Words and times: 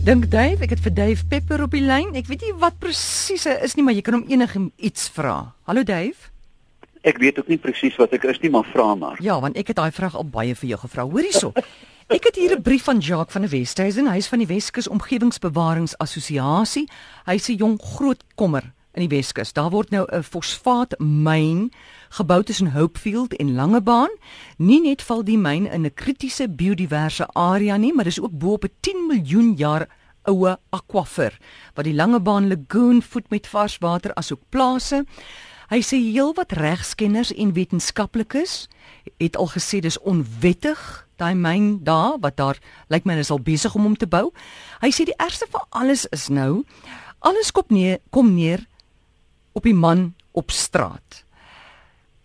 Dink 0.00 0.30
Dave, 0.32 0.64
ek 0.64 0.70
het 0.72 0.80
vir 0.80 0.94
Dave 0.96 1.26
Pepper 1.28 1.60
op 1.66 1.74
die 1.76 1.82
lyn. 1.84 2.14
Ek 2.16 2.24
weet 2.30 2.46
nie 2.46 2.54
wat 2.56 2.78
presies 2.80 3.42
hy 3.44 3.58
is 3.66 3.74
nie, 3.76 3.82
maar 3.84 3.92
jy 3.92 4.00
kan 4.06 4.16
hom 4.16 4.22
enigiets 4.32 5.10
vra. 5.12 5.52
Hallo 5.68 5.84
Dave. 5.84 6.30
Ek 7.04 7.20
weet 7.20 7.36
ook 7.36 7.50
nie 7.52 7.60
presies 7.60 7.98
wat 8.00 8.16
ek 8.16 8.24
is 8.32 8.40
nie, 8.40 8.48
maar 8.54 8.64
vra 8.72 8.94
maar. 8.96 9.20
Ja, 9.20 9.36
want 9.44 9.60
ek 9.60 9.74
het 9.74 9.76
daai 9.76 9.92
vraag 9.92 10.16
al 10.16 10.24
baie 10.24 10.56
vir 10.56 10.72
jou 10.72 10.80
gevra. 10.86 11.04
Hoor 11.04 11.28
hierso. 11.28 11.52
Ek 12.16 12.24
het 12.26 12.40
hier 12.40 12.56
'n 12.56 12.64
brief 12.64 12.88
van 12.88 12.98
Jacques 12.98 13.36
van 13.36 13.44
die 13.46 13.52
Westhuizen, 13.52 14.08
hy 14.10 14.16
is 14.16 14.26
van 14.26 14.40
die 14.42 14.48
Weskus 14.48 14.88
Omgewingspewaringsassosiasie. 14.88 16.88
Hy 17.28 17.36
sê 17.38 17.54
jong 17.54 17.78
groot 17.78 18.24
kommer 18.34 18.72
in 18.96 19.06
die 19.06 19.16
Weskus. 19.16 19.52
Daar 19.52 19.70
word 19.70 19.90
nou 19.90 20.06
'n 20.08 20.22
fosfaatmyn 20.22 21.70
gebou 22.10 22.42
tussen 22.42 22.72
Hopefield 22.72 23.36
en 23.36 23.54
Langebaan. 23.54 24.10
Nie 24.58 24.80
net 24.82 25.02
val 25.02 25.24
die 25.24 25.38
myn 25.38 25.66
in 25.66 25.86
'n 25.86 25.94
kritiese 25.94 26.48
biodiverse 26.48 27.26
area 27.32 27.76
nie, 27.76 27.94
maar 27.94 28.04
dis 28.04 28.20
ook 28.20 28.38
bo 28.38 28.52
op 28.52 28.64
'n 28.64 28.74
10 28.80 29.06
miljoen 29.06 29.54
jaar 29.54 29.88
oue 30.24 30.58
akwafer 30.70 31.38
wat 31.74 31.84
die 31.84 31.94
Langebaan 31.94 32.48
lagoon 32.48 33.02
voed 33.02 33.30
met 33.30 33.46
vars 33.46 33.78
water 33.78 34.14
asook 34.14 34.40
plase. 34.48 35.04
Hy 35.70 35.78
sê 35.86 36.00
heelwat 36.02 36.52
regskenners 36.52 37.30
en 37.32 37.52
wetenskaplikes 37.52 38.68
het 39.16 39.36
al 39.36 39.48
gesê 39.48 39.78
dis 39.78 39.98
onwettig 39.98 41.06
daai 41.16 41.34
myn 41.34 41.84
daar 41.84 42.18
wat 42.20 42.36
daar 42.36 42.58
lyk 42.88 43.04
my 43.04 43.14
is 43.22 43.30
al 43.30 43.40
besig 43.40 43.74
om 43.74 43.82
hom 43.82 43.96
te 43.96 44.06
bou. 44.06 44.32
Hy 44.80 44.90
sê 44.90 45.06
die 45.06 45.16
ergste 45.16 45.46
van 45.50 45.66
alles 45.70 46.06
is 46.10 46.28
nou 46.28 46.64
alles 47.20 47.52
kom 47.52 47.68
neer 47.68 48.00
kom 48.10 48.34
neer 48.34 48.66
op 49.52 49.62
die 49.62 49.74
man 49.74 50.14
op 50.32 50.50
straat. 50.50 51.24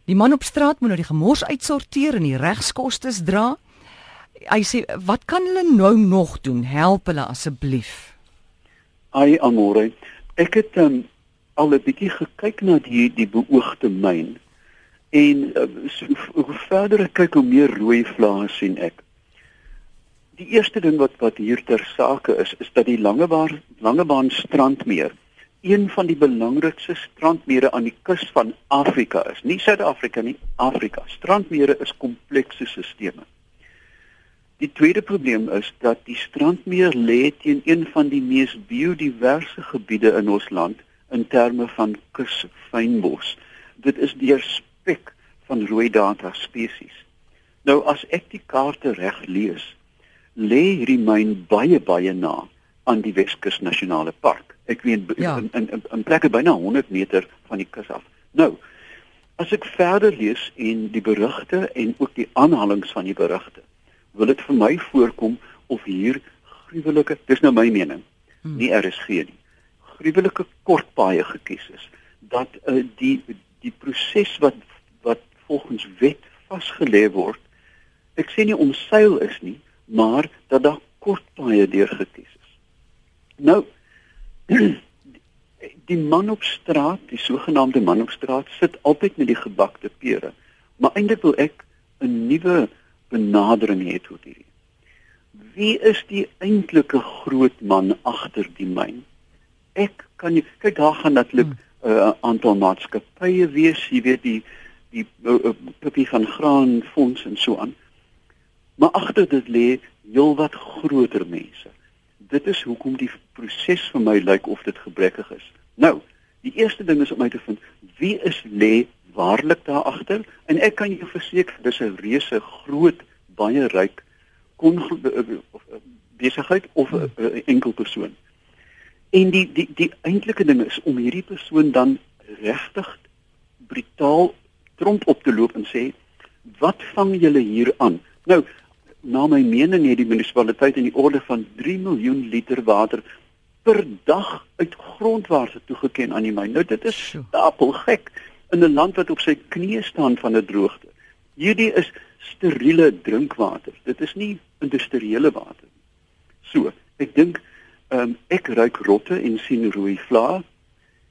Die 0.05 0.15
man 0.15 0.33
op 0.33 0.43
straat 0.43 0.79
moet 0.79 0.91
nou 0.93 0.99
die 1.01 1.07
gemors 1.07 1.41
uitsorteer 1.45 2.19
en 2.19 2.27
die 2.27 2.37
regskoste 2.37 3.09
dra. 3.25 3.55
Hy 4.51 4.61
sê 4.61 4.83
wat 5.07 5.25
kan 5.25 5.45
hulle 5.49 5.63
nou 5.65 5.95
nog 5.97 6.37
doen? 6.45 6.61
Help 6.69 7.09
hulle 7.09 7.25
asseblief. 7.25 8.13
Ai 9.17 9.39
amore, 9.41 9.89
ek 10.37 10.59
het 10.59 10.77
um, 10.77 11.05
al 11.55 11.73
'n 11.73 11.81
bietjie 11.81 12.11
gekyk 12.11 12.61
na 12.61 12.77
die 12.79 13.09
die 13.09 13.27
beoogde 13.27 13.89
myn 13.89 14.37
en 15.09 15.37
uh, 15.55 15.65
so, 15.87 16.05
hoe 16.35 16.53
verder 16.67 17.05
ek 17.07 17.13
kyk 17.13 17.33
hoe 17.39 17.47
meer 17.47 17.71
rooi 17.79 18.03
vlae 18.03 18.49
sien 18.51 18.77
ek. 18.77 19.01
Die 20.37 20.51
eerste 20.53 20.81
ding 20.83 20.99
wat 20.99 21.15
wat 21.23 21.37
hier 21.39 21.63
ter 21.63 21.81
sake 21.95 22.35
is, 22.35 22.53
is 22.59 22.69
dat 22.73 22.85
die 22.85 22.99
Langebaan 22.99 23.61
Langebaan 23.79 24.29
strandmeer 24.29 25.15
een 25.65 25.89
van 25.89 26.05
die 26.05 26.17
belangrikste 26.17 26.93
strandmere 26.95 27.71
aan 27.71 27.87
die 27.89 27.95
kus 28.05 28.23
van 28.33 28.53
Afrika 28.67 29.23
is. 29.31 29.41
Nie 29.43 29.57
Suid-Afrika 29.59 30.21
nie, 30.21 30.37
Afrika. 30.61 31.01
Strandmere 31.09 31.77
is 31.81 31.93
komplekse 31.97 32.67
stelsels. 32.69 33.25
Die 34.63 34.71
tweede 34.71 35.01
probleem 35.01 35.49
is 35.49 35.73
dat 35.83 36.05
die 36.07 36.15
strandmeer 36.15 36.93
lê 36.95 37.33
teen 37.41 37.61
een 37.65 37.83
van 37.91 38.07
die 38.07 38.21
mees 38.21 38.53
biodiverse 38.69 39.61
gebiede 39.71 40.13
in 40.15 40.29
ons 40.31 40.47
land 40.49 40.79
in 41.11 41.27
terme 41.27 41.67
van 41.67 41.97
kusfynbos. 42.15 43.33
Dit 43.75 43.97
is 43.97 44.13
deur 44.21 44.39
spek 44.47 45.11
van 45.49 45.65
rooi 45.67 45.89
data 45.89 46.31
spesies. 46.39 46.95
Nou 47.67 47.81
as 47.91 48.05
ek 48.15 48.29
die 48.31 48.41
kaarte 48.45 48.93
reg 48.95 49.19
lees, 49.27 49.65
lê 50.39 50.63
hierdie 50.79 51.01
myn 51.03 51.41
baie 51.51 51.81
baie 51.83 52.13
na 52.13 52.45
aan 52.85 53.01
die 53.01 53.13
Weskus 53.13 53.59
Nasionale 53.65 54.13
Park. 54.19 54.55
Ek 54.69 54.81
weet 54.85 55.13
ja. 55.17 55.37
in, 55.37 55.49
in 55.53 55.83
in 55.91 56.03
plekke 56.03 56.29
byna 56.29 56.53
100 56.53 56.89
meter 56.89 57.27
van 57.49 57.61
die 57.61 57.67
kus 57.69 57.89
af. 57.93 58.03
Nou, 58.37 58.55
as 59.41 59.51
ek 59.55 59.65
verder 59.75 60.15
lees 60.15 60.51
en 60.55 60.87
die 60.93 61.01
berigte 61.01 61.65
en 61.73 61.95
ook 61.97 62.13
die 62.17 62.29
aanhalinge 62.33 62.87
van 62.93 63.09
die 63.09 63.17
berigte, 63.17 63.63
wil 64.15 64.29
dit 64.31 64.41
vir 64.47 64.57
my 64.57 64.75
voorkom 64.89 65.37
of 65.67 65.83
hier 65.89 66.21
gruwelike, 66.65 67.17
dis 67.29 67.41
nou 67.43 67.51
my 67.55 67.67
mening, 67.73 68.03
hmm. 68.43 68.57
nie 68.59 68.71
RSG 68.73 69.25
nie. 69.29 69.39
Gruwelike 69.95 70.45
kortpaaie 70.67 71.23
gekies 71.23 71.65
is 71.73 71.89
dat 72.31 72.49
uh, 72.65 72.81
die 73.01 73.21
die 73.65 73.73
proses 73.81 74.31
wat 74.43 74.57
wat 75.05 75.21
volgens 75.47 75.85
wet 75.99 76.21
vasgelê 76.49 77.05
word, 77.13 77.41
ek 78.17 78.31
sê 78.33 78.45
nie 78.45 78.57
omseil 78.57 79.17
is 79.25 79.37
nie, 79.41 79.57
maar 79.85 80.29
dat 80.53 80.63
daar 80.65 80.81
kortpaaie 81.05 81.67
deurgekies 81.69 82.29
is. 82.29 82.34
Nou 83.35 83.65
die 85.85 85.97
man 85.97 86.29
op 86.29 86.43
straat, 86.43 86.99
die 87.09 87.19
sogenaamde 87.19 87.81
man 87.81 88.01
op 88.01 88.09
straat 88.09 88.47
sit 88.59 88.77
altyd 88.81 89.17
met 89.17 89.27
die 89.27 89.35
gebakte 89.35 89.91
pere. 89.97 90.31
Maar 90.77 90.91
eintlik 90.93 91.21
wil 91.21 91.35
ek 91.35 91.65
'n 91.99 92.27
nuwe 92.27 92.69
benadering 93.09 93.81
hê 93.83 93.99
tot 93.99 94.23
hierdie. 94.23 94.51
Wie 95.53 95.79
is 95.79 96.03
die 96.07 96.27
eintlike 96.37 96.99
groot 96.99 97.61
man 97.61 97.97
agter 98.01 98.47
die 98.57 98.67
myn? 98.67 99.03
Ek 99.73 100.07
kan 100.15 100.33
nie 100.33 100.45
kyk 100.59 100.75
daar 100.75 100.95
gaan 100.95 101.13
natuurlik 101.13 101.47
'n 101.47 101.57
hmm. 101.81 101.91
uh, 101.91 102.11
aantal 102.19 102.55
maatskappye 102.55 103.47
wees, 103.47 103.89
jy 103.89 104.01
weet 104.01 104.23
die 104.23 104.43
die 104.89 105.05
puppy 105.79 106.01
uh, 106.01 106.09
van 106.09 106.25
graan 106.25 106.83
fonds 106.93 107.25
en 107.25 107.37
so 107.37 107.57
aan. 107.57 107.75
Maar 108.75 108.89
agter 108.89 109.27
dit 109.27 109.47
lê 109.47 109.79
heelwat 110.11 110.55
groter 110.55 111.27
mense 111.27 111.69
dit 112.29 112.47
is 112.47 112.61
hoekom 112.63 112.97
die 112.97 113.09
proses 113.37 113.89
vir 113.93 114.01
my 114.01 114.17
lyk 114.19 114.47
of 114.47 114.63
dit 114.63 114.77
gebrekkig 114.77 115.31
is. 115.35 115.51
Nou, 115.75 115.99
die 116.45 116.53
eerste 116.55 116.83
ding 116.83 117.01
is 117.01 117.11
om 117.11 117.21
uit 117.21 117.31
te 117.31 117.41
vind 117.45 117.59
wie 117.97 118.15
is 118.21 118.43
lê 118.43 118.85
waarlik 119.15 119.65
daar 119.65 119.83
agter 119.83 120.25
en 120.45 120.59
ek 120.59 120.75
kan 120.81 120.91
jou 120.93 121.07
verseker 121.09 121.55
dis 121.63 121.79
'n 121.79 121.97
reuse 122.01 122.39
groot 122.39 123.01
baie 123.35 123.67
ryk 123.67 124.03
kon 124.55 124.79
eh, 124.79 125.19
eh, 125.19 125.81
besigheid 126.17 126.67
of 126.73 126.91
'n 126.91 127.43
enkel 127.45 127.71
persoon. 127.71 128.15
En 129.09 129.29
die 129.29 129.51
die 129.51 129.69
die 129.75 129.91
eintlike 130.01 130.45
ding 130.45 130.65
is 130.65 130.81
om 130.83 130.97
hierdie 130.97 131.23
persoon 131.23 131.71
dan 131.71 131.97
regtig 132.41 132.99
brutaal 133.67 134.33
tromp 134.75 135.07
op 135.07 135.23
te 135.23 135.33
loop 135.33 135.55
en 135.55 135.65
sê 135.65 135.93
wat 136.59 136.83
vang 136.93 137.15
julle 137.21 137.39
hier 137.39 137.73
aan? 137.77 138.01
Nou, 138.25 138.45
na 139.05 139.27
my 139.29 139.41
mening 139.45 139.85
het 139.85 139.99
die 140.01 140.09
munisipaliteit 140.09 140.79
in 140.81 140.89
die 140.89 140.95
orde 140.97 141.21
van 141.27 141.45
3 141.61 141.77
miljoen 141.79 142.23
liter 142.33 142.63
water 142.65 143.03
per 143.65 143.83
dag 144.09 144.45
uit 144.55 144.75
grondwater 144.75 145.61
toegeken 145.65 146.13
aan 146.13 146.25
die 146.25 146.33
myn. 146.33 146.53
Nou 146.53 146.63
dit 146.65 146.85
is 146.85 146.97
stapel 147.11 147.73
gek 147.85 148.11
in 148.53 148.63
'n 148.63 148.73
land 148.73 148.95
wat 148.95 149.09
op 149.09 149.19
sy 149.19 149.37
knieë 149.55 149.83
staan 149.83 150.17
van 150.17 150.37
'n 150.37 150.45
droogte. 150.45 150.87
Hierdie 151.35 151.73
is 151.73 151.91
steriele 152.17 153.01
drinkwater. 153.01 153.73
Dit 153.83 154.01
is 154.01 154.13
nie 154.13 154.39
industriële 154.59 155.31
water 155.31 155.67
nie. 155.69 155.83
So, 156.41 156.71
ek 156.97 157.15
dink 157.15 157.41
ehm 157.87 158.01
um, 158.01 158.17
ek 158.27 158.47
ruik 158.47 158.77
rotte 158.77 159.21
en 159.21 159.39
sien 159.39 159.71
rooi 159.71 159.97
vlae. 160.07 160.43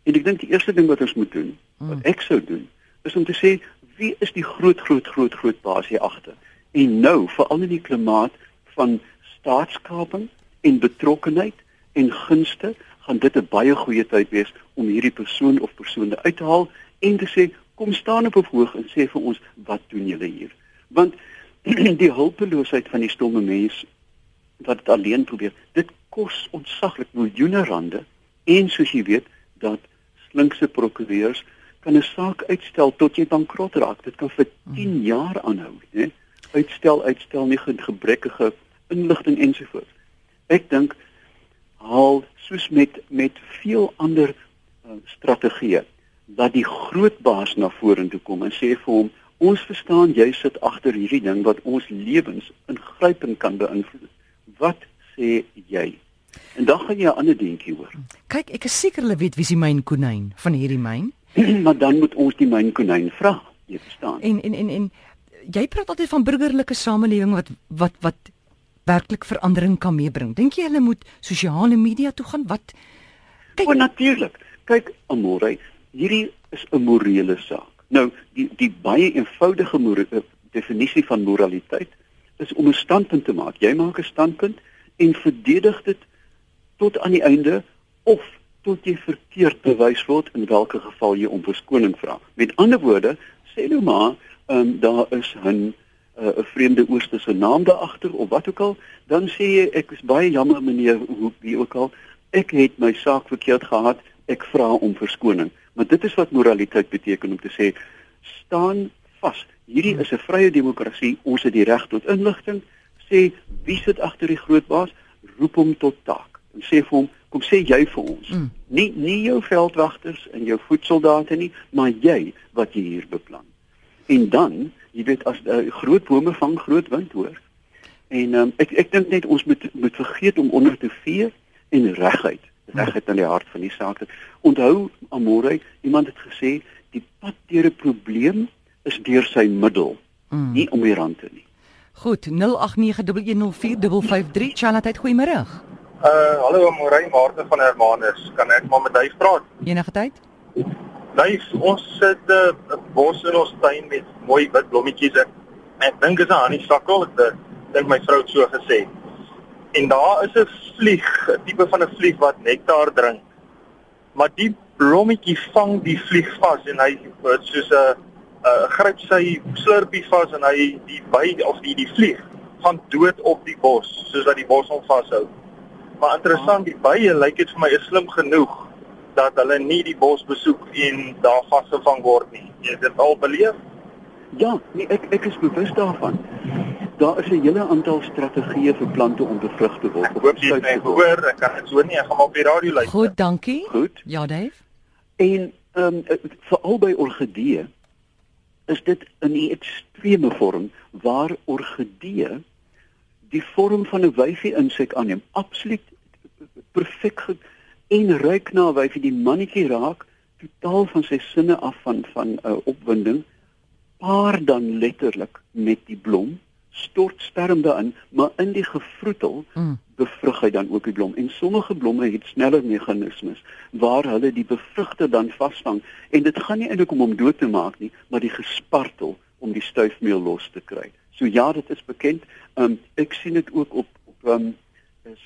En 0.02 0.14
ek 0.14 0.24
dink 0.24 0.40
die 0.40 0.50
eerste 0.50 0.72
ding 0.72 0.86
wat 0.86 1.00
ons 1.00 1.14
moet 1.14 1.32
doen, 1.32 1.58
wat 1.76 1.88
hmm. 1.88 2.10
ek 2.10 2.20
sou 2.20 2.44
doen, 2.44 2.68
is 3.02 3.16
om 3.16 3.24
te 3.24 3.32
sê 3.32 3.60
wie 3.96 4.14
is 4.18 4.32
die 4.32 4.44
groot 4.44 4.80
groot 4.80 5.06
groot 5.06 5.34
groot 5.34 5.60
baas 5.62 5.88
hier 5.88 6.00
agter? 6.00 6.34
En 6.74 7.00
nou, 7.00 7.28
veral 7.30 7.60
in 7.62 7.68
die 7.68 7.80
klimaat 7.80 8.32
van 8.74 8.96
staatskaping 9.38 10.28
en 10.60 10.78
betrokkenheid 10.82 11.54
en 11.92 12.12
gunste, 12.12 12.74
gaan 13.06 13.18
dit 13.18 13.36
'n 13.36 13.46
baie 13.50 13.74
goeie 13.76 14.06
tyd 14.06 14.28
wees 14.30 14.52
om 14.74 14.86
hierdie 14.86 15.14
persoon 15.20 15.60
of 15.60 15.74
persone 15.74 16.22
uit 16.22 16.36
te 16.36 16.44
haal 16.44 16.70
en 16.98 17.16
te 17.16 17.28
sê 17.28 17.52
kom 17.74 17.92
staan 17.92 18.26
op 18.26 18.36
'n 18.36 18.46
hoog 18.50 18.74
en 18.74 18.88
sê 18.88 19.06
vir 19.12 19.22
ons 19.22 19.40
wat 19.54 19.80
doen 19.88 20.06
julle 20.06 20.26
hier? 20.26 20.52
Want 20.88 21.14
die 22.02 22.12
hulpeloosheid 22.12 22.88
van 22.88 23.00
die 23.00 23.10
stomme 23.10 23.40
mens 23.40 23.84
wat 24.56 24.76
dit 24.76 24.88
alleen 24.88 25.24
probeer, 25.24 25.52
dit 25.72 25.88
kos 26.08 26.48
ontsaglik 26.50 27.08
miljoene 27.10 27.64
rande 27.64 28.04
en 28.44 28.68
soos 28.68 28.90
jy 28.90 29.02
weet 29.02 29.26
dat 29.58 29.80
slinkse 30.30 30.68
prokureurs 30.68 31.44
kan 31.80 31.96
'n 31.96 32.02
saak 32.02 32.44
uitstel 32.48 32.96
tot 32.96 33.16
jy 33.16 33.26
bankrot 33.26 33.74
raak. 33.74 34.04
Dit 34.04 34.14
kan 34.16 34.30
vir 34.30 34.46
10 34.74 34.90
hmm. 34.90 35.02
jaar 35.02 35.40
aanhou, 35.42 35.74
hè? 35.90 36.10
Uitstel 36.54 37.02
uitstel 37.04 37.46
nie 37.46 37.58
gebrekkige 37.58 38.52
inligting 38.92 39.38
ensovoorts. 39.38 39.90
Ek 40.46 40.68
dink 40.70 40.94
haal 41.84 42.22
soos 42.46 42.68
met 42.68 43.00
met 43.08 43.38
veel 43.60 43.92
ander 43.96 44.32
uh, 44.34 44.96
strategieë 45.16 45.84
dat 46.24 46.52
die 46.52 46.64
groot 46.64 47.18
baas 47.26 47.54
na 47.56 47.68
vorentoe 47.80 48.20
kom 48.22 48.44
en 48.46 48.52
sê 48.54 48.72
vir 48.72 48.92
hom 48.92 49.10
ons 49.44 49.60
verstaan 49.68 50.14
jy 50.16 50.30
sit 50.32 50.56
agter 50.64 50.96
hierdie 50.96 51.22
ding 51.24 51.42
wat 51.44 51.60
ons 51.64 51.84
lewens 51.90 52.46
ingrypend 52.70 53.38
kan 53.42 53.58
beïnvloed. 53.60 54.08
Wat 54.58 54.86
sê 55.14 55.42
jy? 55.68 55.90
En 56.58 56.64
dan 56.64 56.78
gaan 56.80 56.98
jy 56.98 57.08
'n 57.10 57.18
ander 57.18 57.36
dingetjie 57.36 57.74
hoor. 57.74 57.92
Kyk, 58.26 58.50
ek 58.50 58.64
is 58.64 58.80
seker 58.80 59.02
hulle 59.02 59.16
weet 59.16 59.34
wie 59.34 59.44
se 59.44 59.56
myn 59.56 59.82
konyn 59.82 60.32
van 60.36 60.52
hierdie 60.52 60.78
myn. 60.78 61.12
maar 61.64 61.78
dan 61.78 61.98
moet 61.98 62.14
ons 62.14 62.34
die 62.36 62.46
myn 62.46 62.72
konyn 62.72 63.10
vra, 63.18 63.42
jy 63.66 63.78
verstaan. 63.78 64.20
En 64.20 64.40
en 64.42 64.54
en 64.54 64.68
en 64.70 64.90
jy 65.52 65.66
praat 65.68 65.88
altyd 65.88 66.08
van 66.08 66.24
burgerlike 66.24 66.74
samelewing 66.74 67.34
wat 67.34 67.50
wat 67.68 67.94
wat 68.00 68.30
werklik 68.84 69.24
verandering 69.24 69.78
kan 69.78 69.94
meebring. 69.96 70.34
Dink 70.36 70.58
jy 70.58 70.68
hulle 70.68 70.80
moet 70.80 71.04
sosiale 71.20 71.76
media 71.76 72.12
toe 72.12 72.26
gaan? 72.26 72.44
Wat 72.46 72.74
kyk 73.56 73.68
oh, 73.68 73.76
natuurlik. 73.76 74.36
Kyk, 74.68 74.92
Amore, 75.12 75.56
hierdie 75.92 76.32
is 76.52 76.64
'n 76.72 76.84
morele 76.84 77.36
saak. 77.36 77.70
Nou, 77.88 78.10
die 78.34 78.48
die 78.56 78.70
baie 78.70 79.12
eenvoudige 79.12 79.78
eh, 80.10 80.20
definisie 80.52 81.04
van 81.04 81.22
moraliteit 81.22 81.90
is 82.38 82.52
om 82.52 82.68
'n 82.68 82.72
standpunt 82.72 83.24
te 83.24 83.32
maak. 83.32 83.56
Jy 83.58 83.74
maak 83.74 83.98
'n 83.98 84.04
standpunt 84.04 84.58
en 84.96 85.14
verdedig 85.14 85.82
dit 85.82 85.98
tot 86.76 86.98
aan 86.98 87.10
die 87.10 87.22
einde 87.22 87.62
of 88.02 88.20
tot 88.62 88.84
jy 88.84 88.96
verkeerd 88.96 89.60
bewys 89.62 90.04
word 90.08 90.30
in 90.34 90.46
watter 90.48 90.80
geval 90.80 91.16
jy 91.16 91.26
om 91.26 91.42
verskoning 91.42 91.96
vra. 92.00 92.18
Met 92.34 92.56
ander 92.56 92.80
woorde, 92.80 93.16
sê 93.54 93.68
nou 93.68 93.82
maar, 93.82 94.14
ehm 94.46 94.58
um, 94.58 94.80
daar 94.80 95.06
is 95.10 95.34
'n 95.44 95.74
uh, 96.20 96.38
'n 96.38 96.44
vreemde 96.44 96.86
oosterse 96.88 97.32
naam 97.32 97.64
daar 97.64 97.82
agter 97.88 98.12
of 98.12 98.28
wat 98.28 98.48
ook 98.48 98.60
al, 98.60 98.76
dan 99.06 99.28
sê 99.28 99.44
jy 99.58 99.68
ek 99.72 99.90
is 99.90 100.00
baie 100.00 100.30
jammer 100.30 100.62
meneer 100.62 100.98
hoe 101.06 101.32
wie 101.40 101.58
ook 101.58 101.74
al, 101.74 101.90
ek 102.30 102.50
het 102.50 102.78
my 102.78 102.92
saak 102.92 103.28
verkeerd 103.28 103.64
gehad, 103.64 103.98
ek 104.26 104.44
vra 104.44 104.72
om 104.72 104.94
verskoning. 104.94 105.50
Maar 105.72 105.86
dit 105.86 106.04
is 106.04 106.14
wat 106.14 106.30
moraliteit 106.30 106.88
beteken 106.88 107.30
om 107.30 107.40
te 107.40 107.50
sê 107.50 107.74
staan 108.22 108.90
vas. 109.20 109.46
Hierdie 109.66 109.98
is 109.98 110.12
'n 110.12 110.18
vrye 110.18 110.50
demokrasie. 110.50 111.18
Ons 111.22 111.42
het 111.42 111.52
die 111.52 111.64
reg 111.64 111.86
tot 111.86 112.06
inligting. 112.06 112.62
Sê 113.10 113.32
wie 113.64 113.76
sit 113.76 114.00
agter 114.00 114.26
die 114.28 114.36
groot 114.46 114.66
baas? 114.66 114.90
Roep 115.38 115.54
hom 115.54 115.76
tot 115.76 115.96
taak. 116.04 116.33
En 116.54 116.62
sê 116.62 116.82
vir 116.82 116.94
hom, 116.98 117.08
kom 117.28 117.42
sê 117.42 117.62
jy 117.66 117.80
vir 117.90 118.02
ons. 118.02 118.28
Mm. 118.30 118.50
Nie 118.68 118.92
nie 118.96 119.20
jou 119.26 119.40
veldwagters 119.42 120.28
en 120.32 120.44
jou 120.46 120.58
voetsoldate 120.68 121.36
nie, 121.36 121.50
maar 121.70 121.90
jy 121.90 122.32
wat 122.52 122.74
jy 122.74 122.82
hier 122.82 123.06
beplan. 123.10 123.46
En 124.06 124.28
dan 124.30 124.72
jy 124.94 125.04
weet 125.08 125.24
as 125.26 125.40
uh, 125.50 125.64
groot 125.80 126.04
bome 126.06 126.32
vang 126.38 126.58
groot 126.62 126.88
wind 126.92 127.12
hoor. 127.12 127.36
En 128.14 128.34
um, 128.38 128.52
ek 128.62 128.72
ek 128.78 128.92
dink 128.92 129.08
net 129.10 129.26
ons 129.26 129.44
moet 129.48 129.62
moet 129.74 129.96
vergeet 129.98 130.38
om 130.38 130.50
onder 130.54 130.76
te 130.78 130.90
vee 131.02 131.32
en 131.74 131.94
regheid, 131.98 132.44
regheid 132.78 133.08
in 133.10 133.18
die 133.18 133.26
hart 133.26 133.48
van 133.50 133.60
die 133.66 133.74
saak. 133.74 133.98
Onthou 134.46 134.90
Amore, 135.10 135.60
iemand 135.82 136.06
het 136.12 136.18
gesê 136.28 136.62
die 136.94 137.02
pad 137.18 137.34
deur 137.50 137.66
'n 137.66 137.74
probleem 137.74 138.48
is 138.84 139.00
deur 139.02 139.24
sy 139.24 139.48
middel, 139.48 139.96
mm. 140.30 140.52
nie 140.52 140.70
om 140.70 140.80
die 140.80 140.94
rand 140.94 141.18
te 141.18 141.28
nie. 141.32 141.44
Goed, 141.94 142.26
0891104553 142.28 142.34
Charlotte, 144.54 144.98
goeiemôre. 144.98 145.46
Uh 146.04 146.36
hallo 146.42 146.66
Amore, 146.68 147.08
Martin 147.10 147.46
van 147.48 147.60
Hermanus. 147.60 148.32
Kan 148.36 148.50
ek 148.52 148.66
maar 148.68 148.82
met 148.84 148.96
hy 148.98 149.06
praat? 149.16 149.44
Enige 149.64 149.90
tyd? 149.96 150.18
Nee, 151.16 151.38
ons 151.64 151.84
sit 151.96 152.20
'n 152.28 152.32
uh, 152.72 152.80
bos 152.92 153.22
in 153.24 153.36
ons 153.40 153.54
tuin 153.62 153.86
met 153.88 154.10
mooi 154.28 154.50
wit 154.52 154.66
blommetjies. 154.68 155.16
Ek, 155.22 155.30
ek 155.88 155.94
dink 156.02 156.18
is 156.20 156.28
'n 156.28 156.40
honeysuckle, 156.42 157.06
ek 157.06 157.22
uh, 157.24 157.30
dink 157.72 157.88
my 157.88 157.96
vrou 158.04 158.18
het 158.20 158.28
so 158.28 158.44
gesê. 158.52 158.84
En 159.80 159.88
daar 159.88 160.24
is 160.24 160.34
'n 160.42 160.44
vlieg, 160.76 161.08
'n 161.28 161.40
tipe 161.46 161.68
van 161.68 161.82
'n 161.82 161.96
vlieg 161.96 162.18
wat 162.18 162.36
nektar 162.42 162.92
drink. 162.92 163.22
Maar 164.12 164.28
die 164.34 164.52
blommetjie 164.76 165.38
vang 165.54 165.82
die 165.82 165.98
vlieg 166.08 166.28
vas 166.40 166.60
en 166.66 166.84
hy 166.84 166.98
soos 167.40 167.70
'n 167.70 167.96
uh, 168.44 168.68
gryp 168.76 169.00
sy 169.00 169.40
slurpie 169.54 170.04
vas 170.10 170.36
en 170.36 170.44
hy 170.44 170.76
die 170.84 171.00
by 171.10 171.32
of 171.48 171.64
die 171.64 171.74
die 171.74 171.88
vlieg 171.96 172.20
gaan 172.60 172.80
dood 172.88 173.20
op 173.20 173.40
die 173.44 173.56
bos 173.60 173.88
soos 174.12 174.24
dat 174.24 174.36
die 174.36 174.46
bos 174.46 174.68
hom 174.68 174.84
vashou. 174.84 175.24
Maar 176.00 176.14
interessant, 176.16 176.64
die 176.64 176.76
bye 176.82 177.14
lyk 177.14 177.36
dit 177.36 177.50
vir 177.50 177.60
my 177.60 177.70
is 177.76 177.86
slim 177.88 178.08
genoeg 178.10 178.54
dat 179.14 179.36
hulle 179.38 179.58
nie 179.62 179.82
die 179.86 179.96
bos 179.96 180.24
besoek 180.26 180.62
en 180.88 181.14
daar 181.22 181.44
vasgevang 181.50 182.02
word 182.02 182.32
nie. 182.34 182.46
Jy 182.66 182.74
het 182.74 182.80
dit 182.80 182.98
al 182.98 183.16
beleef? 183.18 183.58
Ja, 184.40 184.56
nee, 184.72 184.86
ek 184.90 185.06
ek 185.14 185.28
is 185.30 185.38
bewus 185.38 185.70
daarvan. 185.78 186.18
Daar 186.98 187.18
is 187.22 187.30
'n 187.30 187.42
hele 187.42 187.66
aantal 187.68 188.02
strategieë 188.02 188.74
vir 188.78 188.90
plante 188.96 189.22
om 189.22 189.38
bevrug 189.38 189.78
te 189.80 189.90
word. 189.90 190.10
Ek 190.10 190.22
hoop 190.22 190.38
jy 190.38 190.54
het 190.54 190.82
gehoor, 190.82 191.24
ek 191.28 191.36
kan 191.36 191.54
dit 191.54 191.68
so 191.68 191.82
nie, 191.82 191.98
ek 191.98 192.06
gaan 192.06 192.16
maar 192.16 192.26
op 192.26 192.34
die 192.34 192.42
radio 192.42 192.72
luister. 192.72 192.98
Goed, 192.98 193.16
dankie. 193.16 193.66
Goed. 193.68 194.02
Ja, 194.04 194.26
Dave. 194.26 194.52
En 195.16 195.52
ehm 195.72 195.94
um, 195.94 196.04
vir 196.48 196.58
albei 196.60 196.94
orgidee 196.94 197.66
is 198.66 198.82
dit 198.82 199.04
in 199.20 199.32
'n 199.32 199.50
ekstreme 199.50 200.30
vorm 200.30 200.70
waar 200.90 201.36
orgidee 201.44 202.42
die 203.34 203.44
vorm 203.54 203.84
van 203.90 204.06
'n 204.06 204.14
wyfie 204.14 204.54
insek 204.62 204.94
aanneem. 204.94 205.22
Absoluut 205.30 205.82
perfek 206.72 207.20
en 207.96 208.18
ruik 208.18 208.52
na 208.52 208.72
wyfie 208.72 209.02
die 209.02 209.16
mannetjie 209.28 209.66
raak 209.66 210.06
totaal 210.42 210.86
van 210.92 211.02
sy 211.02 211.18
sinne 211.32 211.56
af 211.68 211.76
van 211.82 212.04
van 212.14 212.28
'n 212.28 212.38
uh, 212.46 212.56
opwinding. 212.64 213.22
Paar 213.98 214.44
dan 214.44 214.78
letterlik 214.78 215.40
met 215.50 215.78
die 215.86 215.96
blom. 215.96 216.38
Stort 216.70 217.22
sperm 217.22 217.62
daarin 217.62 217.94
maar 218.08 218.30
in 218.36 218.52
die 218.52 218.64
gevroetel 218.64 219.44
mm. 219.54 219.78
bevrug 219.96 220.40
hy 220.40 220.50
dan 220.50 220.70
ook 220.70 220.84
die 220.84 220.92
blom. 220.92 221.14
En 221.14 221.30
sommige 221.30 221.74
blomme 221.74 222.10
het 222.10 222.26
sneller 222.26 222.64
meganismes 222.64 223.42
waar 223.70 224.04
hulle 224.04 224.32
die 224.32 224.44
bevrugter 224.44 225.10
dan 225.10 225.30
vasvang. 225.30 225.82
En 226.10 226.22
dit 226.22 226.42
gaan 226.42 226.58
nie 226.58 226.68
eintlik 226.68 226.92
om 226.92 226.98
hom 226.98 227.16
dood 227.16 227.38
te 227.38 227.48
maak 227.48 227.78
nie 227.78 227.92
maar 228.08 228.20
die 228.20 228.34
gespartel 228.40 229.18
om 229.38 229.52
die 229.52 229.62
stuifmeel 229.62 230.22
los 230.22 230.50
te 230.52 230.60
kry 230.60 230.90
so 231.14 231.26
ja 231.26 231.52
dit 231.52 231.70
is 231.70 231.84
bekend 231.84 232.24
um, 232.54 232.78
ek 233.00 233.12
sien 233.12 233.38
dit 233.38 233.52
ook 233.52 233.74
op 233.74 233.88
op 234.04 234.28
um, 234.36 234.52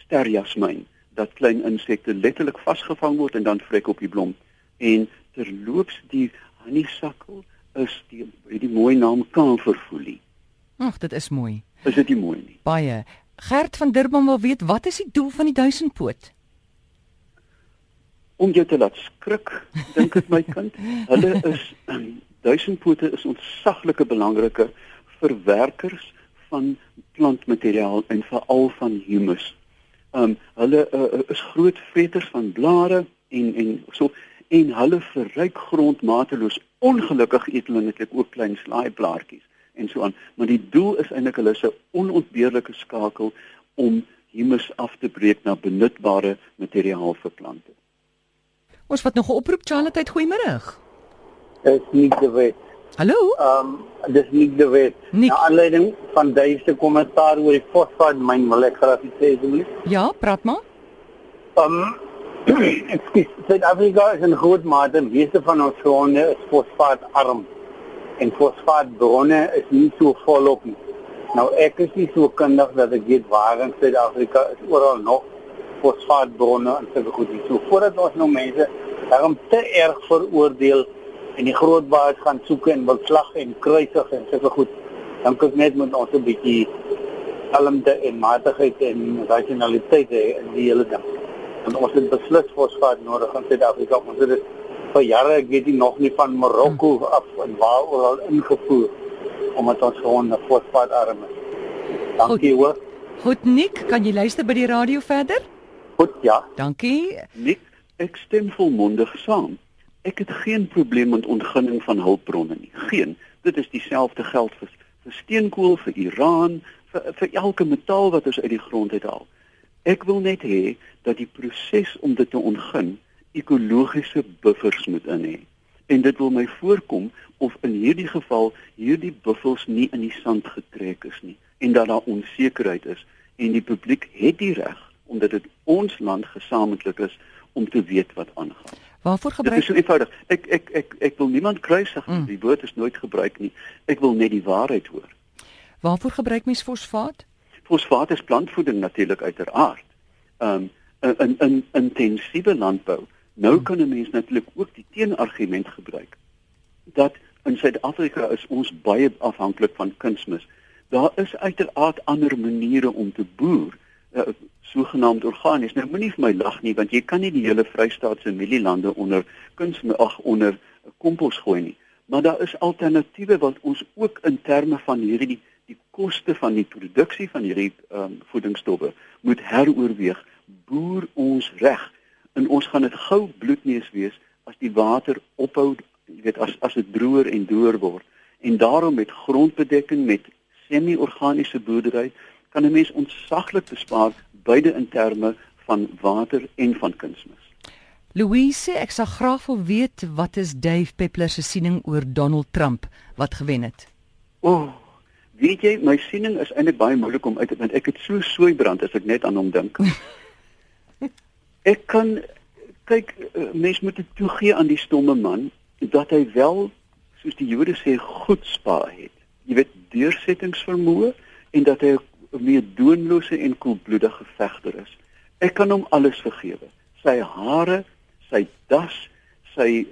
sterjasmyn 0.04 0.86
dat 1.18 1.32
klein 1.32 1.62
insekte 1.64 2.14
letterlik 2.14 2.58
vasgevang 2.62 3.16
word 3.18 3.34
en 3.34 3.42
dan 3.42 3.60
vrek 3.60 3.88
op 3.88 3.98
die 3.98 4.08
blom. 4.08 4.34
En 4.76 5.08
terloops 5.34 6.02
die 6.12 6.30
honeysuckle 6.62 7.42
is 7.74 7.94
die 8.10 8.26
die 8.48 8.70
mooi 8.70 8.94
naam 8.96 9.24
kamferfoelie. 9.34 10.20
Ag, 10.78 10.98
dit 11.02 11.12
is 11.12 11.28
mooi. 11.28 11.62
Is 11.82 11.94
dit 11.98 12.08
nie 12.08 12.18
mooi 12.18 12.38
nie? 12.38 12.58
Baie. 12.62 13.02
Gert 13.48 13.76
van 13.76 13.90
Durban 13.94 14.26
wil 14.26 14.40
weet 14.40 14.62
wat 14.66 14.86
is 14.86 15.02
die 15.02 15.10
doel 15.12 15.30
van 15.34 15.50
die 15.50 15.54
duisendpoot? 15.54 16.32
Om 18.36 18.54
jou 18.54 18.66
te 18.66 18.78
laat 18.78 18.94
skrik, 19.02 19.50
dink 19.96 20.14
ek 20.18 20.30
my 20.30 20.42
kind. 20.46 20.74
Hulle 21.10 21.34
is 21.50 21.64
duisendpote 22.46 23.10
is 23.10 23.26
ontsaglike 23.26 24.06
belangrike 24.06 24.68
verwerkers 25.18 26.12
van 26.48 26.76
plantmateriaal 27.12 28.04
en 28.06 28.22
veral 28.22 28.68
van 28.78 29.02
humus 29.06 29.54
um, 30.12 30.36
hulle 30.54 30.88
uh, 30.92 31.20
is 31.28 31.40
groot 31.40 31.78
vreters 31.92 32.28
van 32.32 32.52
blare 32.52 33.04
en 33.28 33.54
en 33.54 33.84
so 33.90 34.10
en 34.48 34.72
hulle 34.74 35.00
verryk 35.00 35.58
grond 35.58 36.02
mateloos. 36.02 36.56
Ongelukkig 36.78 37.48
eet 37.52 37.66
hulle 37.66 37.82
netlik 37.84 38.12
ook 38.12 38.30
klein 38.30 38.56
slaaiblaartjies 38.64 39.44
en 39.74 39.88
so 39.88 40.02
aan, 40.02 40.14
maar 40.34 40.48
die 40.50 40.62
doel 40.70 40.96
is 40.98 41.10
eintlik 41.12 41.36
hulle 41.38 41.54
se 41.54 41.72
onontbeerlike 41.90 42.72
skakel 42.74 43.32
om 43.74 44.00
humus 44.32 44.70
af 44.76 44.96
te 45.00 45.08
breek 45.08 45.44
na 45.44 45.54
benutbare 45.56 46.36
materiaal 46.56 47.14
vir 47.22 47.30
plante. 47.30 47.74
Ons 48.88 49.02
wat 49.02 49.14
nog 49.14 49.28
'n 49.28 49.38
oproep 49.40 49.60
Charlotte, 49.64 50.04
goeiemôre. 50.10 50.56
Is 51.62 51.80
nie 51.92 52.08
te 52.08 52.30
weet. 52.30 52.67
Hallo? 52.98 53.14
Ehm 53.38 53.66
um, 53.66 54.12
dis 54.14 54.30
nie 54.34 54.46
die 54.58 54.66
wet. 54.66 54.94
Na 55.14 55.36
aanleiding 55.44 55.84
van 56.14 56.32
duisende 56.34 56.72
kommentaar 56.80 57.38
oor 57.38 57.54
die 57.54 57.62
fosfaatmyn 57.74 58.48
wil 58.50 58.66
ek 58.68 58.80
graag 58.80 59.04
sê 59.20 59.28
asseblief. 59.36 59.68
Ja, 59.92 60.08
praat 60.24 60.42
maar. 60.50 60.64
Ehm 61.62 61.76
um, 62.56 63.28
Suid-Afrika 63.50 64.08
is 64.16 64.26
'n 64.26 64.34
groot 64.42 64.66
mate 64.74 65.04
meeste 65.06 65.44
van 65.50 65.62
ons 65.68 65.78
gronde 65.84 66.26
is 66.32 66.42
fosfaatarm 66.50 67.46
en 68.18 68.34
fosfaatbronne 68.40 69.40
is 69.62 69.70
nie 69.70 69.92
so 70.00 70.16
volop 70.24 70.66
nie. 70.66 70.76
Nou 71.38 71.46
ek 71.68 71.78
is 71.86 71.94
nie 71.94 72.10
so 72.18 72.34
kundig 72.42 72.74
dat 72.82 72.98
ek 73.00 73.06
weet 73.06 73.30
waar 73.30 73.66
in 73.68 73.74
Suid-Afrika 73.78 74.46
is 74.56 74.68
oral 74.74 74.98
nog 75.06 75.22
fosfaatbronne 75.86 76.76
en 76.82 76.92
sulke 76.94 77.18
goed. 77.20 77.40
So 77.46 77.62
voordat 77.70 78.06
ons 78.08 78.18
nou 78.18 78.30
mense 78.30 78.70
daarom 79.08 79.38
te 79.54 79.66
erg 79.86 80.06
veroordeel 80.10 80.88
en 81.38 81.46
die 81.46 81.54
groot 81.54 81.86
baas 81.88 82.18
gaan 82.24 82.40
soek 82.48 82.66
en 82.72 82.84
wil 82.86 82.98
slag 83.06 83.30
en 83.38 83.54
kruisig 83.64 84.14
en 84.16 84.26
sulke 84.30 84.50
goed. 84.56 84.70
Dan 85.22 85.36
kyk 85.38 85.54
net 85.56 85.76
met 85.78 85.94
ons 85.94 86.10
'n 86.12 86.24
bietjie 86.24 86.66
kalmte 87.52 87.94
en 88.08 88.18
matigheid 88.18 88.80
en 88.90 89.26
rationaliteit 89.28 90.10
in 90.10 90.48
die 90.54 90.68
hele 90.70 90.84
ding. 90.84 91.04
En 91.66 91.76
ons 91.76 91.92
het 91.92 92.10
beslis 92.10 92.48
fosfaat 92.54 92.98
nodig 93.04 93.34
in 93.34 93.44
Suid-Afrika. 93.48 93.96
Ons 93.96 94.18
het 94.20 94.28
dit 94.28 94.42
vir 94.92 95.02
jare, 95.02 95.32
ek 95.42 95.48
weet 95.48 95.66
nie 95.66 95.76
nog 95.76 95.98
nie 95.98 96.12
van 96.16 96.36
Marokko 96.36 97.04
af 97.04 97.24
en 97.44 97.56
waar 97.58 97.84
oral 97.92 98.18
ingevoer 98.28 98.88
omdat 99.58 99.82
ons 99.82 99.96
gewoon 99.96 100.32
'n 100.32 100.38
fosfaatarm 100.48 101.18
is. 101.28 101.34
Dankie 102.16 102.54
hoor. 102.54 102.76
Goed 103.22 103.44
Nik, 103.44 103.84
kan 103.88 104.04
jy 104.04 104.12
luister 104.12 104.44
by 104.44 104.54
die 104.54 104.66
radio 104.66 105.00
verder? 105.00 105.42
Goed, 105.96 106.10
ja. 106.22 106.44
Dankie. 106.56 107.18
Nik, 107.32 107.60
ek 107.96 108.16
stem 108.16 108.50
volmondig 108.50 109.10
saam. 109.18 109.58
Ek 110.08 110.18
het 110.18 110.30
geen 110.30 110.68
probleem 110.68 111.08
met 111.08 111.26
ontginning 111.26 111.82
van 111.82 111.98
hulpbronne 112.00 112.56
nie. 112.58 112.70
Geen. 112.72 113.16
Dit 113.42 113.56
is 113.56 113.68
dieselfde 113.70 114.24
geld 114.24 114.54
vir 114.60 114.70
vir 115.04 115.12
steenkool, 115.12 115.76
vir 115.84 115.96
Iran, 115.96 116.60
vir 116.92 117.12
vir 117.18 117.28
elke 117.42 117.64
metaal 117.64 118.10
wat 118.14 118.26
ons 118.30 118.40
uit 118.40 118.50
die 118.54 118.64
grond 118.68 118.92
uithaal. 118.92 119.26
Ek 119.82 120.04
wil 120.08 120.20
net 120.24 120.42
hê 120.44 120.76
dat 121.08 121.20
die 121.20 121.28
proses 121.38 121.92
om 122.00 122.14
dit 122.16 122.30
te 122.30 122.40
ontgin 122.50 122.96
ekologiese 123.32 124.24
buffers 124.44 124.86
moet 124.86 125.06
in 125.06 125.28
hê. 125.28 125.36
En 125.92 126.00
dit 126.08 126.18
wil 126.18 126.32
my 126.40 126.46
voorkom 126.58 127.10
of 127.38 127.56
in 127.60 127.76
hierdie 127.84 128.08
geval 128.08 128.52
hierdie 128.74 129.14
buffels 129.28 129.66
nie 129.66 129.88
in 129.92 130.00
die 130.08 130.14
sand 130.22 130.48
getrek 130.56 131.04
is 131.04 131.20
nie 131.22 131.36
en 131.58 131.72
dat 131.72 131.88
daar 131.92 132.10
onsekerheid 132.16 132.86
is 132.86 133.06
en 133.36 133.52
die 133.52 133.64
publiek 133.72 134.08
het 134.12 134.38
die 134.38 134.52
reg 134.56 134.80
omdat 135.06 135.36
dit 135.36 135.46
ons 135.64 135.98
land 135.98 136.26
gesamentlik 136.26 136.98
is 136.98 137.18
om 137.52 137.68
te 137.68 137.82
weet 137.82 138.12
wat 138.14 138.28
aangaan. 138.34 138.78
Waarvoor 139.02 139.32
gebruik 139.32 139.54
Dit 139.54 139.62
is 139.62 139.68
so 139.68 139.80
eenvoudig. 139.80 140.10
Ek 140.26 140.46
ek 140.46 140.70
ek 140.70 140.94
ek 140.98 141.18
wil 141.18 141.28
niemand 141.28 141.60
kruisig 141.60 142.06
nie. 142.06 142.18
Mm. 142.18 142.26
Die 142.26 142.38
woord 142.38 142.62
is 142.62 142.74
nooit 142.74 142.96
gebruik 142.96 143.38
nie. 143.38 143.52
Ek 143.84 144.00
wil 144.00 144.12
net 144.12 144.30
die 144.30 144.42
waarheid 144.42 144.86
hoor. 144.86 145.08
Waarvoor 145.80 146.10
gebruik 146.10 146.44
mens 146.44 146.62
fosfaat? 146.62 147.24
Fosfaat 147.62 148.10
is 148.10 148.22
plantvoeding 148.22 148.80
natuurlik 148.80 149.22
uiteraard. 149.22 149.84
Ehm 150.38 150.54
um, 150.54 150.70
uh, 151.00 151.14
in 151.18 151.36
in 151.38 151.64
intensiewe 151.72 152.54
landbou. 152.54 153.06
Nou 153.34 153.62
kan 153.62 153.78
'n 153.78 153.88
mens 153.88 154.10
natuurlik 154.10 154.48
ook 154.54 154.74
die 154.74 154.86
teenargument 154.90 155.68
gebruik 155.68 156.16
dat 156.84 157.14
in 157.44 157.56
Suid-Afrika 157.56 158.26
is 158.26 158.46
ons 158.48 158.72
baie 158.82 159.12
afhanklik 159.18 159.72
van 159.74 159.94
kunsmis. 159.96 160.48
Daar 160.88 161.10
is 161.14 161.36
uiteraard 161.36 162.04
ander 162.04 162.38
maniere 162.38 162.92
om 162.92 163.12
te 163.12 163.24
boer, 163.36 163.76
uh, 164.12 164.22
sogenaamd 164.72 165.24
organies. 165.24 165.74
Nou 165.76 165.86
moenie 165.90 166.12
vir 166.14 166.24
my 166.26 166.32
lag 166.36 166.60
nie 166.62 166.74
want 166.78 166.92
jy 166.92 167.00
kan 167.00 167.20
nie 167.24 167.32
die 167.34 167.44
hele 167.46 167.64
Vrystaat 167.64 168.22
se 168.22 168.32
mielielande 168.32 168.94
onder 168.94 169.24
kunsmis 169.60 169.98
ag 169.98 170.18
onder 170.18 170.58
kompos 170.98 171.38
gooi 171.44 171.60
nie. 171.62 171.76
Maar 172.08 172.22
daar 172.22 172.40
is 172.40 172.58
alternatiewe 172.64 173.38
wat 173.38 173.56
ons 173.60 173.84
ook 173.94 174.18
in 174.28 174.40
terme 174.42 174.78
van 174.84 175.00
hierdie 175.04 175.40
die 175.68 175.76
koste 175.92 176.34
van 176.34 176.54
die 176.56 176.64
produksie 176.64 177.28
van 177.28 177.44
hierdie 177.44 177.72
um, 177.92 178.20
voedingsstowwe 178.32 178.92
moet 179.20 179.42
heroorweeg. 179.44 180.20
Boer 180.68 181.04
ons 181.12 181.52
reg 181.60 181.82
en 182.32 182.48
ons 182.48 182.66
gaan 182.66 182.86
dit 182.86 182.94
gou 183.08 183.26
bloedneus 183.42 183.90
wees 183.92 184.16
as 184.48 184.56
die 184.64 184.72
water 184.72 185.20
ophou, 185.36 185.74
jy 186.08 186.22
weet 186.24 186.40
as 186.40 186.54
as 186.64 186.78
dit 186.78 186.88
droër 186.94 187.28
en 187.28 187.44
droër 187.50 187.76
word. 187.82 188.06
En 188.40 188.56
daarom 188.56 188.96
met 188.96 189.12
grondbedekking 189.26 190.06
met 190.06 190.24
semi-organiese 190.68 191.60
boerdery 191.60 192.12
kan 192.48 192.64
'n 192.64 192.72
mens 192.72 192.92
ontsaglik 192.92 193.68
bespaar 193.68 194.12
beide 194.48 194.72
in 194.74 194.88
terme 194.88 195.34
van 195.68 195.86
water 196.00 196.48
en 196.56 196.74
van 196.80 196.96
kunsmis. 196.96 197.44
Louise, 198.16 198.72
ek 198.72 198.90
sal 198.94 199.06
graag 199.06 199.44
wil 199.46 199.60
weet 199.68 200.06
wat 200.16 200.38
is 200.40 200.54
Dave 200.56 200.94
Peppler 200.96 201.28
se 201.28 201.44
siening 201.44 201.82
oor 201.84 202.06
Donald 202.06 202.48
Trump 202.56 202.88
wat 203.20 203.36
gewen 203.38 203.66
het? 203.68 203.84
O, 204.40 204.52
oh, 204.52 204.64
weet 205.38 205.62
jy, 205.62 205.74
my 205.84 205.98
siening 206.08 206.38
is 206.40 206.50
eintlik 206.56 206.80
baie 206.80 206.96
moeilik 206.96 207.26
om 207.28 207.36
uit 207.38 207.52
te 207.52 207.58
want 207.60 207.76
ek 207.76 207.92
het 207.92 208.00
so 208.02 208.24
sooi 208.24 208.54
brand 208.56 208.82
as 208.82 208.96
ek 208.96 209.06
net 209.06 209.28
aan 209.28 209.36
hom 209.38 209.52
dink. 209.54 209.78
ek 211.72 211.84
kan 211.92 212.16
kyk 212.88 213.12
eh, 213.18 213.52
mens 213.52 213.82
moet 213.84 214.00
toegee 214.16 214.56
aan 214.56 214.72
die 214.72 214.80
stomme 214.80 215.14
man 215.14 215.50
dat 215.92 216.10
hy 216.16 216.24
wel 216.34 216.70
soos 217.20 217.36
die 217.36 217.50
Jode 217.52 217.76
sê 217.76 217.98
goed 218.00 218.46
spaar 218.48 218.88
het. 218.96 219.12
Jy 219.44 219.60
weet 219.60 219.74
deursettingsvermoë 219.92 221.12
en 221.58 221.68
dat 221.68 221.84
hy 221.84 221.94
'n 221.96 222.07
meer 222.30 222.64
doonlose 222.74 223.38
en 223.38 223.58
koelbloedige 223.58 224.24
vegter 224.36 224.74
is. 224.82 224.98
Ek 225.38 225.54
kan 225.54 225.70
hom 225.70 225.86
alles 225.94 226.20
vergewe. 226.20 226.68
Sy 227.02 227.20
hare, 227.22 227.84
sy 228.28 228.46
das, 228.72 228.94
sy 229.54 229.86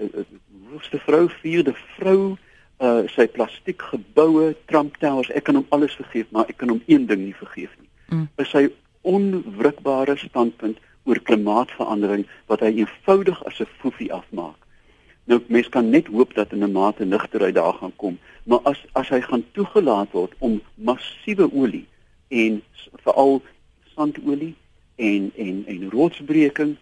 hoogste 0.70 0.98
uh, 0.98 1.04
vrou, 1.06 1.28
vierde 1.42 1.74
vrou, 1.96 2.36
uh 2.84 3.06
sy 3.08 3.24
plastiek 3.32 3.80
geboue, 3.92 4.50
Trump 4.68 4.98
Towers, 5.00 5.30
ek 5.32 5.46
kan 5.48 5.56
hom 5.56 5.68
alles 5.72 5.94
vergeef, 5.96 6.28
maar 6.34 6.50
ek 6.52 6.58
kan 6.60 6.74
hom 6.74 6.82
een 6.86 7.06
ding 7.08 7.22
nie 7.24 7.36
vergeef 7.38 7.72
nie. 7.80 7.88
Mm. 8.12 8.26
Is 8.42 8.50
sy 8.52 8.66
onwrikbare 9.06 10.18
standpunt 10.20 10.82
oor 11.06 11.20
klimaatsverandering 11.22 12.26
wat 12.50 12.60
hy 12.66 12.74
eenvoudig 12.82 13.38
as 13.48 13.60
'n 13.62 13.70
foefie 13.80 14.12
afmaak. 14.12 14.58
Nou 15.24 15.40
mens 15.48 15.68
kan 15.68 15.90
net 15.90 16.06
hoop 16.06 16.34
dat 16.34 16.52
in 16.52 16.64
'n 16.64 16.72
mate 16.72 17.04
nigterheid 17.04 17.54
daar 17.54 17.74
gaan 17.74 17.96
kom, 17.96 18.18
maar 18.44 18.60
as 18.62 18.84
as 18.92 19.08
hy 19.08 19.20
gaan 19.20 19.44
toegelaat 19.52 20.10
word 20.12 20.32
om 20.38 20.60
massiewe 20.74 21.52
olie 21.52 21.86
en 22.28 22.62
veral 23.04 23.42
sandolie 23.94 24.54
en 24.96 25.32
en 25.36 25.64
en 25.66 25.90
rotsbreking 25.90 26.76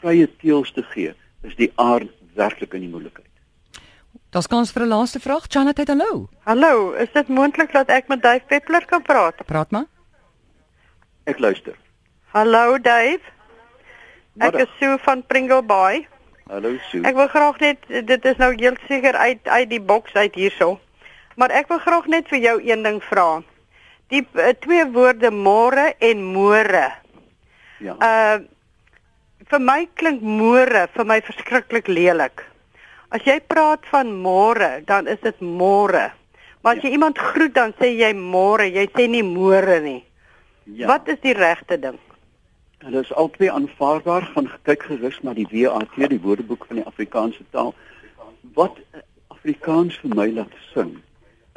vrye 0.00 0.28
teels 0.40 0.72
te 0.72 0.82
gee, 0.82 1.14
is 1.42 1.56
die 1.56 1.72
aard 1.74 2.08
werklik 2.34 2.74
in 2.74 2.86
die 2.86 2.92
moeilikheid. 2.92 3.28
Daar's 4.30 4.46
kans 4.46 4.72
vir 4.72 4.82
'n 4.82 4.88
laaste 4.88 5.20
vraag, 5.20 5.46
Janet, 5.48 5.88
hallo. 5.88 6.28
Hallo, 6.44 6.92
is 6.92 7.12
dit 7.12 7.28
moontlik 7.28 7.72
dat 7.72 7.88
ek 7.88 8.08
met 8.08 8.22
Dave 8.22 8.44
Peppler 8.46 8.86
kan 8.86 9.02
praat? 9.02 9.34
Praat 9.46 9.70
maar. 9.70 9.86
Ek 11.24 11.38
luister. 11.38 11.74
Hallo 12.32 12.78
Dave. 12.78 13.20
Ek 14.38 14.54
is 14.54 14.68
Sue 14.78 14.98
van 14.98 15.26
Pringle 15.26 15.62
Bay. 15.62 16.06
Hallo 16.46 16.76
Sue. 16.90 17.02
Ek 17.02 17.14
wil 17.14 17.28
graag 17.28 17.58
net 17.58 17.78
dit 18.06 18.24
is 18.24 18.36
nou 18.36 18.54
heel 18.54 18.76
seker 18.88 19.14
uit 19.14 19.48
uit 19.48 19.68
die 19.70 19.80
boks 19.80 20.14
uit 20.14 20.34
hierso. 20.34 20.78
Maar 21.36 21.50
ek 21.50 21.68
wil 21.68 21.78
graag 21.78 22.06
net 22.06 22.28
vir 22.28 22.38
jou 22.38 22.56
een 22.62 22.82
ding 22.82 23.02
vra. 23.02 23.42
Die 24.10 24.22
uh, 24.34 24.52
twee 24.62 24.86
woorde 24.94 25.30
môre 25.30 25.92
en 25.98 26.24
môre. 26.34 26.86
Ja. 27.80 27.96
Uh 27.98 28.48
vir 29.50 29.62
my 29.66 29.80
klink 29.98 30.20
môre 30.22 30.84
vir 30.94 31.06
my 31.10 31.18
verskriklik 31.26 31.88
lelik. 31.90 32.44
As 33.10 33.24
jy 33.26 33.40
praat 33.50 33.82
van 33.90 34.12
môre, 34.22 34.84
dan 34.86 35.08
is 35.10 35.18
dit 35.24 35.40
môre. 35.42 36.10
Maar 36.62 36.76
as 36.76 36.84
ja. 36.84 36.86
jy 36.86 36.94
iemand 36.94 37.18
groet 37.18 37.56
dan 37.56 37.74
sê 37.80 37.90
jy 37.96 38.12
môre, 38.14 38.68
jy 38.70 38.86
sê 38.94 39.08
nie 39.10 39.24
môre 39.26 39.80
nie. 39.82 40.02
Ja. 40.70 40.86
Wat 40.92 41.08
is 41.10 41.18
die 41.24 41.34
regte 41.34 41.80
ding? 41.82 41.98
Hulle 42.84 43.02
is 43.02 43.10
albei 43.18 43.50
aanvaarbaar 43.52 44.28
van 44.34 44.46
kyk 44.68 44.86
gerus 44.88 45.18
na 45.26 45.34
die 45.36 45.48
WAT, 45.50 45.96
die 45.98 46.20
Woordeboek 46.22 46.68
van 46.68 46.80
die 46.80 46.86
Afrikaanse 46.86 47.42
taal. 47.50 47.74
Wat 48.56 48.78
Afrikaans 49.34 49.98
vir 50.00 50.14
my 50.14 50.28
laat 50.36 50.54
sing, 50.70 50.94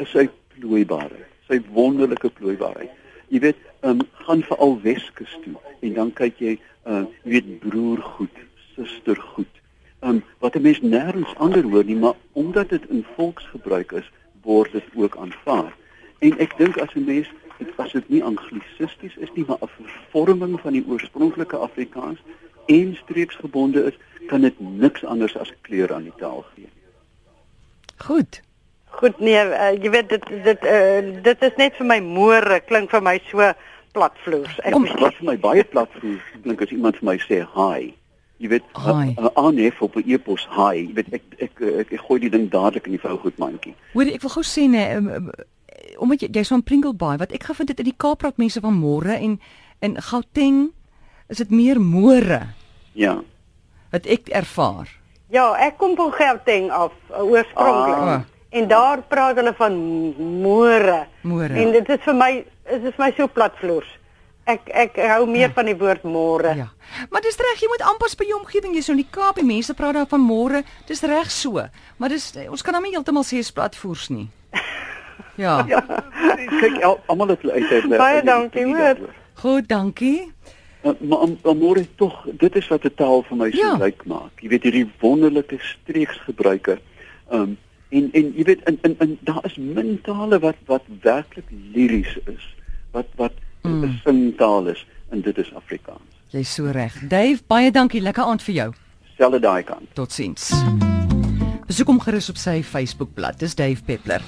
is 0.02 0.10
sy 0.12 0.26
plooibaarheid, 0.56 1.30
sy 1.54 1.62
wonderlike 1.74 2.30
plooibaarheid. 2.40 2.90
Jy 3.30 3.40
weet, 3.46 3.60
ehm 3.82 4.02
um, 4.02 4.08
gaan 4.26 4.44
veral 4.48 4.80
Weskus 4.82 5.38
toe 5.44 5.56
en 5.82 5.94
dan 5.94 6.14
kyk 6.18 6.40
jy 6.42 6.58
uh 6.90 7.04
weet 7.24 7.60
broer 7.60 8.02
goed, 8.16 8.42
suster 8.76 9.20
goed. 9.36 9.62
Um 10.02 10.24
wat 10.40 10.56
'n 10.56 10.62
mens 10.62 10.82
nêrens 10.82 11.36
ander 11.38 11.64
hoor 11.64 11.86
nie, 11.86 11.96
maar 11.96 12.16
omdat 12.34 12.70
dit 12.70 12.86
in 12.90 13.06
volksgebruik 13.16 13.92
is, 13.92 14.12
word 14.42 14.72
dit 14.72 14.84
ook 14.96 15.18
aanvaar. 15.18 15.74
En 16.20 16.40
ek 16.40 16.58
dink 16.58 16.78
as 16.78 16.94
'n 16.96 17.06
mens 17.06 17.28
as 17.78 17.92
dit 17.92 18.10
nie 18.10 18.24
anglisisties 18.24 19.16
is 19.16 19.32
nie, 19.36 19.46
maar 19.48 19.62
'n 19.62 19.70
vervorming 19.78 20.60
van 20.60 20.74
die 20.74 20.86
oorspronklike 20.88 21.58
Afrikaans 21.58 22.20
en 22.66 22.96
streeksgebonde 22.96 23.84
is, 23.86 23.98
kan 24.28 24.42
dit 24.42 24.60
niks 24.60 25.06
anders 25.06 25.38
as 25.38 25.54
kleur 25.62 25.94
aan 25.94 26.04
die 26.04 26.18
taal 26.18 26.46
gee. 26.56 26.70
Goed. 27.98 28.42
Goed 29.00 29.20
nee, 29.20 29.40
uh, 29.42 29.74
jy 29.74 29.90
weet 29.94 30.10
dit 30.14 30.28
dit 30.46 30.66
uh, 30.70 31.00
dit 31.26 31.46
is 31.48 31.58
net 31.58 31.78
vir 31.80 31.90
my 31.90 32.00
môre 32.04 32.60
klink 32.68 32.94
vir 32.94 33.04
my 33.04 33.18
so 33.30 33.50
platvloers. 33.94 34.60
Ek 34.64 34.78
Om, 34.78 34.88
wat 35.02 35.18
vir 35.20 35.30
my 35.32 35.38
baie 35.42 35.66
platvloers 35.66 36.24
klink 36.44 36.62
as 36.66 36.74
iemand 36.76 37.00
vir 37.02 37.10
my 37.12 37.18
sê 37.26 37.42
hi. 37.56 37.94
Jy 38.44 38.50
weet, 38.52 38.66
'n 38.76 39.30
aanhef 39.40 39.82
op 39.82 39.96
'n 39.96 40.04
e-pos 40.06 40.46
hi. 40.52 40.90
Jy 40.90 40.94
weet 40.94 41.14
ek 41.14 41.24
ek 41.38 41.42
ek, 41.42 41.62
ek, 41.62 41.92
ek 41.94 42.02
gooi 42.08 42.20
die 42.20 42.30
ding 42.30 42.50
dadelik 42.52 42.86
in 42.86 42.98
die 42.98 43.04
vrougoedmandjie. 43.04 43.76
Hoor 43.94 44.10
ek 44.14 44.22
wil 44.22 44.36
gou 44.36 44.44
sê 44.44 44.68
nee, 44.70 44.96
um, 44.96 45.32
omdat 45.98 46.22
jy 46.22 46.30
jy's 46.32 46.52
van 46.52 46.64
Pringle 46.64 46.94
Bay, 46.94 47.18
wat 47.18 47.32
ek 47.32 47.44
gevind 47.44 47.70
het 47.70 47.80
in 47.80 47.86
die 47.86 47.98
Kaapraad 47.98 48.38
mense 48.38 48.60
van 48.60 48.76
môre 48.76 49.16
en 49.16 49.40
in 49.80 50.02
Gauteng 50.02 50.74
is 51.30 51.38
dit 51.38 51.50
meer 51.50 51.80
môre. 51.80 52.54
Ja. 52.94 53.22
Wat 53.92 54.06
ek 54.06 54.30
ervaar. 54.30 54.90
Ja, 55.34 55.54
ek 55.58 55.78
kom 55.78 55.96
van 55.96 56.12
Gauteng 56.12 56.72
af 56.72 56.94
oorspronklik. 57.10 57.96
Ah. 57.96 58.22
En 58.54 58.68
daar 58.70 59.02
praat 59.10 59.40
hulle 59.40 59.54
van 59.58 59.76
môre. 60.44 61.04
Môre. 61.26 61.58
En 61.58 61.72
dit 61.74 61.90
is 61.90 62.02
vir 62.06 62.18
my 62.18 62.32
is 62.70 62.82
dit 62.84 62.94
vir 62.94 63.02
my 63.02 63.12
so 63.18 63.28
platvloers. 63.28 63.90
Ek 64.46 64.68
ek 64.68 65.00
hou 65.08 65.24
meer 65.26 65.48
ja. 65.48 65.54
van 65.56 65.70
die 65.72 65.78
woord 65.80 66.04
môre. 66.04 66.52
Ja. 66.60 66.68
Maar 67.10 67.24
dis 67.26 67.40
reg, 67.40 67.64
jy 67.64 67.70
moet 67.72 67.86
aanpas 67.88 68.14
by 68.20 68.28
jou 68.28 68.38
omgewing. 68.42 68.76
Jy's 68.76 68.92
nou 68.92 68.98
in 68.98 69.04
die 69.06 69.14
Kaap, 69.16 69.40
die 69.40 69.48
mense 69.48 69.74
praat 69.78 69.98
daar 69.98 70.10
van 70.12 70.22
môre. 70.22 70.62
Dis 70.90 71.02
reg 71.08 71.32
so. 71.32 71.64
Maar 71.98 72.14
dis 72.14 72.28
ons 72.46 72.66
kan 72.66 72.78
hom 72.78 72.86
nie 72.86 72.94
heeltemal 72.94 73.26
sê 73.26 73.42
is 73.42 73.54
platvoers 73.56 74.10
nie. 74.14 74.30
Ja. 75.36 75.64
ja. 75.66 75.80
Kyk, 76.60 76.76
almal 77.10 77.32
het 77.34 77.42
hulle 77.42 77.56
uit 77.58 77.72
uit. 77.72 77.98
Baie 77.98 78.20
dankie, 78.22 78.68
hoor. 78.70 79.00
Goed, 79.42 79.66
dankie. 79.66 80.30
Uh, 80.84 80.92
maar 81.02 81.24
maar 81.42 81.56
môre 81.58 81.88
tog, 81.98 82.20
dit 82.38 82.56
is 82.56 82.68
wat 82.70 82.86
'n 82.86 82.94
taal 82.96 83.24
vir 83.24 83.38
my 83.38 83.50
so 83.52 83.58
ja. 83.58 83.74
lyk 83.82 84.06
maak. 84.06 84.42
Jy 84.42 84.50
weet 84.50 84.64
hierdie 84.64 84.86
wonderlike 85.02 85.58
streeksgebruike. 85.58 86.78
Um 87.32 87.58
en 87.94 88.10
en 88.12 88.34
jy 88.38 88.44
weet 88.50 88.66
in 88.70 88.80
in, 88.88 88.96
in 89.06 89.18
daar 89.28 89.46
is 89.46 89.58
min 89.58 89.96
tale 90.06 90.40
wat 90.40 90.60
wat 90.72 90.90
werklik 91.06 91.50
liries 91.76 92.18
is 92.26 92.46
wat 92.92 93.08
wat 93.16 93.34
'n 93.64 93.70
mm. 93.70 94.00
singtaal 94.04 94.68
is 94.68 94.86
en 95.10 95.22
dit 95.22 95.38
is 95.38 95.54
Afrikaans. 95.54 96.10
Jy's 96.34 96.54
so 96.54 96.66
reg. 96.66 96.94
Dave, 97.08 97.44
baie 97.48 97.72
dankie. 97.72 98.02
Lekker 98.02 98.24
aand 98.24 98.42
vir 98.42 98.56
jou. 98.56 98.70
Selfde 99.18 99.40
daai 99.40 99.64
kant. 99.64 99.88
Totsiens. 99.94 100.50
Besoek 101.68 101.88
hom 101.88 102.00
gerus 102.02 102.30
op 102.30 102.42
sy 102.42 102.64
Facebookblad. 102.66 103.40
Dis 103.40 103.56
Dave 103.56 103.84
Peppler. 103.86 104.26